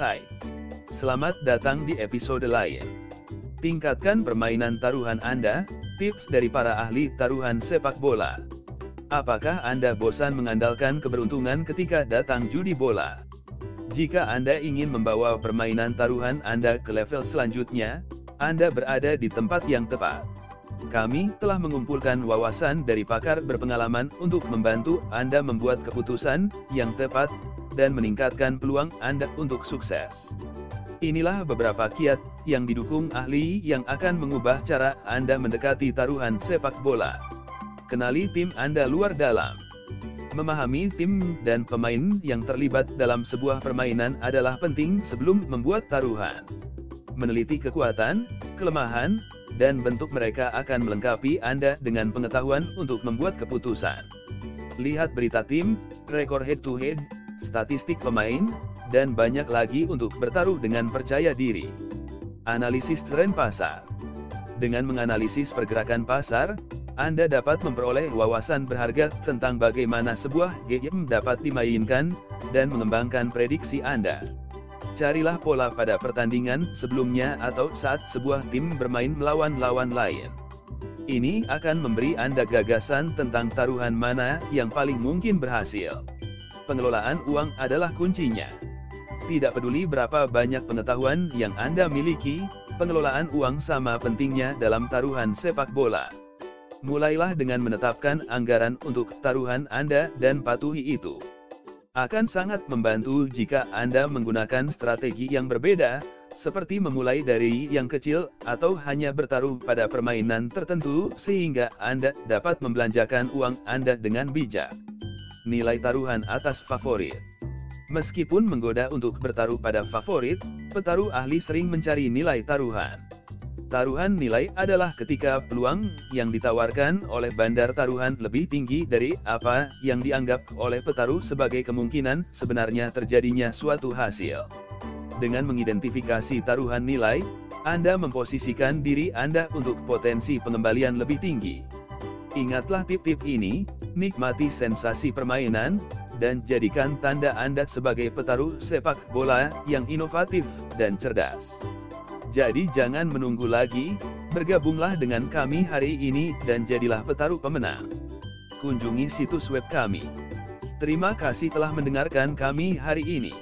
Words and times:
Hai, 0.00 0.24
selamat 0.96 1.44
datang 1.44 1.84
di 1.84 1.92
episode 2.00 2.48
lain. 2.48 2.80
Tingkatkan 3.60 4.24
permainan 4.24 4.80
taruhan 4.80 5.20
Anda, 5.20 5.68
tips 6.00 6.24
dari 6.32 6.48
para 6.48 6.72
ahli 6.72 7.12
taruhan 7.20 7.60
sepak 7.60 8.00
bola. 8.00 8.40
Apakah 9.12 9.60
Anda 9.60 9.92
bosan 9.92 10.40
mengandalkan 10.40 11.04
keberuntungan 11.04 11.68
ketika 11.68 12.08
datang 12.08 12.48
judi 12.48 12.72
bola? 12.72 13.28
Jika 13.92 14.24
Anda 14.24 14.56
ingin 14.56 14.88
membawa 14.88 15.36
permainan 15.36 15.92
taruhan 15.92 16.40
Anda 16.48 16.80
ke 16.80 16.96
level 16.96 17.20
selanjutnya, 17.20 18.00
Anda 18.40 18.72
berada 18.72 19.20
di 19.20 19.28
tempat 19.28 19.68
yang 19.68 19.84
tepat. 19.84 20.24
Kami 20.88 21.28
telah 21.44 21.60
mengumpulkan 21.60 22.24
wawasan 22.24 22.88
dari 22.88 23.04
pakar 23.04 23.44
berpengalaman 23.44 24.08
untuk 24.16 24.48
membantu 24.48 25.04
Anda 25.12 25.44
membuat 25.44 25.84
keputusan 25.84 26.48
yang 26.72 26.88
tepat 26.96 27.28
dan 27.78 27.94
meningkatkan 27.94 28.58
peluang 28.58 28.90
Anda 29.02 29.30
untuk 29.38 29.62
sukses. 29.66 30.10
Inilah 31.00 31.48
beberapa 31.48 31.88
kiat 31.88 32.20
yang 32.44 32.68
didukung 32.68 33.08
ahli 33.16 33.64
yang 33.64 33.80
akan 33.88 34.20
mengubah 34.20 34.60
cara 34.68 35.00
Anda 35.08 35.40
mendekati 35.40 35.96
taruhan 35.96 36.36
sepak 36.44 36.76
bola. 36.84 37.16
Kenali 37.88 38.28
tim 38.30 38.52
Anda 38.60 38.84
luar 38.84 39.16
dalam. 39.16 39.56
Memahami 40.36 40.92
tim 40.94 41.40
dan 41.42 41.66
pemain 41.66 42.22
yang 42.22 42.44
terlibat 42.44 42.86
dalam 42.94 43.26
sebuah 43.26 43.64
permainan 43.64 44.14
adalah 44.22 44.60
penting 44.60 45.02
sebelum 45.02 45.42
membuat 45.50 45.90
taruhan. 45.90 46.46
Meneliti 47.18 47.58
kekuatan, 47.58 48.30
kelemahan, 48.54 49.18
dan 49.58 49.82
bentuk 49.82 50.12
mereka 50.14 50.54
akan 50.54 50.86
melengkapi 50.86 51.42
Anda 51.42 51.80
dengan 51.82 52.14
pengetahuan 52.14 52.62
untuk 52.78 53.02
membuat 53.02 53.40
keputusan. 53.42 54.06
Lihat 54.78 55.12
berita 55.12 55.42
tim, 55.42 55.74
rekor 56.06 56.46
head-to-head, 56.46 57.02
statistik 57.42 58.00
pemain, 58.00 58.48
dan 58.90 59.14
banyak 59.14 59.46
lagi 59.46 59.86
untuk 59.86 60.12
bertaruh 60.18 60.58
dengan 60.58 60.90
percaya 60.90 61.32
diri. 61.32 61.70
Analisis 62.48 63.04
tren 63.06 63.30
pasar 63.30 63.86
Dengan 64.58 64.84
menganalisis 64.84 65.54
pergerakan 65.54 66.04
pasar, 66.04 66.58
Anda 67.00 67.24
dapat 67.24 67.64
memperoleh 67.64 68.12
wawasan 68.12 68.68
berharga 68.68 69.08
tentang 69.24 69.56
bagaimana 69.56 70.12
sebuah 70.12 70.52
game 70.68 71.08
dapat 71.08 71.40
dimainkan, 71.40 72.12
dan 72.52 72.68
mengembangkan 72.68 73.32
prediksi 73.32 73.80
Anda. 73.80 74.20
Carilah 75.00 75.40
pola 75.40 75.72
pada 75.72 75.96
pertandingan 75.96 76.76
sebelumnya 76.76 77.40
atau 77.40 77.72
saat 77.72 78.04
sebuah 78.12 78.44
tim 78.52 78.76
bermain 78.76 79.16
melawan 79.16 79.56
lawan 79.56 79.96
lain. 79.96 80.28
Ini 81.08 81.48
akan 81.48 81.80
memberi 81.80 82.20
Anda 82.20 82.44
gagasan 82.44 83.16
tentang 83.16 83.48
taruhan 83.56 83.96
mana 83.96 84.36
yang 84.52 84.68
paling 84.68 85.00
mungkin 85.00 85.40
berhasil. 85.40 86.04
Pengelolaan 86.64 87.22
uang 87.28 87.54
adalah 87.56 87.92
kuncinya. 87.94 88.48
Tidak 89.28 89.54
peduli 89.54 89.86
berapa 89.86 90.26
banyak 90.26 90.66
pengetahuan 90.66 91.30
yang 91.36 91.54
Anda 91.54 91.86
miliki, 91.86 92.42
pengelolaan 92.80 93.30
uang 93.30 93.62
sama 93.62 94.00
pentingnya 94.00 94.58
dalam 94.58 94.90
taruhan 94.90 95.36
sepak 95.36 95.70
bola. 95.70 96.10
Mulailah 96.80 97.36
dengan 97.36 97.60
menetapkan 97.60 98.24
anggaran 98.32 98.80
untuk 98.88 99.12
taruhan 99.20 99.68
Anda 99.68 100.08
dan 100.16 100.40
patuhi 100.40 100.96
itu 100.96 101.20
akan 101.90 102.30
sangat 102.30 102.62
membantu 102.70 103.26
jika 103.26 103.66
Anda 103.74 104.06
menggunakan 104.06 104.70
strategi 104.70 105.26
yang 105.26 105.50
berbeda, 105.50 105.98
seperti 106.38 106.78
memulai 106.78 107.26
dari 107.26 107.66
yang 107.66 107.90
kecil, 107.90 108.30
atau 108.46 108.78
hanya 108.86 109.10
bertaruh 109.10 109.58
pada 109.58 109.90
permainan 109.90 110.46
tertentu, 110.46 111.10
sehingga 111.18 111.66
Anda 111.82 112.14
dapat 112.30 112.62
membelanjakan 112.62 113.34
uang 113.34 113.66
Anda 113.66 113.98
dengan 113.98 114.30
bijak. 114.30 114.89
Nilai 115.50 115.82
taruhan 115.82 116.22
atas 116.30 116.62
favorit 116.62 117.18
Meskipun 117.90 118.46
menggoda 118.46 118.86
untuk 118.94 119.18
bertaruh 119.18 119.58
pada 119.58 119.82
favorit, 119.82 120.38
petaruh 120.70 121.10
ahli 121.10 121.42
sering 121.42 121.66
mencari 121.66 122.06
nilai 122.06 122.46
taruhan. 122.46 123.02
Taruhan 123.66 124.14
nilai 124.14 124.46
adalah 124.54 124.94
ketika 124.94 125.42
peluang 125.42 125.90
yang 126.14 126.30
ditawarkan 126.30 127.02
oleh 127.10 127.34
bandar 127.34 127.74
taruhan 127.74 128.14
lebih 128.22 128.46
tinggi 128.46 128.86
dari 128.86 129.10
apa 129.26 129.66
yang 129.82 129.98
dianggap 129.98 130.38
oleh 130.54 130.78
petaruh 130.86 131.18
sebagai 131.18 131.66
kemungkinan 131.66 132.22
sebenarnya 132.30 132.94
terjadinya 132.94 133.50
suatu 133.50 133.90
hasil. 133.90 134.46
Dengan 135.18 135.50
mengidentifikasi 135.50 136.46
taruhan 136.46 136.86
nilai, 136.86 137.18
Anda 137.66 137.98
memposisikan 137.98 138.86
diri 138.86 139.10
Anda 139.18 139.50
untuk 139.50 139.74
potensi 139.82 140.38
pengembalian 140.38 140.94
lebih 140.94 141.18
tinggi. 141.18 141.79
Ingatlah 142.38 142.86
tip-tip 142.86 143.26
ini, 143.26 143.66
nikmati 143.98 144.46
sensasi 144.54 145.10
permainan, 145.10 145.82
dan 146.22 146.44
jadikan 146.46 146.94
tanda 147.02 147.34
Anda 147.34 147.66
sebagai 147.66 148.12
petaruh 148.14 148.60
sepak 148.62 149.00
bola 149.10 149.50
yang 149.66 149.82
inovatif 149.90 150.46
dan 150.78 150.94
cerdas. 150.94 151.40
Jadi 152.30 152.70
jangan 152.70 153.10
menunggu 153.10 153.50
lagi, 153.50 153.98
bergabunglah 154.30 154.94
dengan 154.94 155.26
kami 155.26 155.66
hari 155.66 155.98
ini 155.98 156.30
dan 156.46 156.62
jadilah 156.62 157.02
petaruh 157.02 157.42
pemenang. 157.42 157.82
Kunjungi 158.62 159.10
situs 159.10 159.50
web 159.50 159.66
kami. 159.66 160.06
Terima 160.78 161.18
kasih 161.18 161.50
telah 161.50 161.74
mendengarkan 161.74 162.38
kami 162.38 162.78
hari 162.78 163.02
ini. 163.02 163.34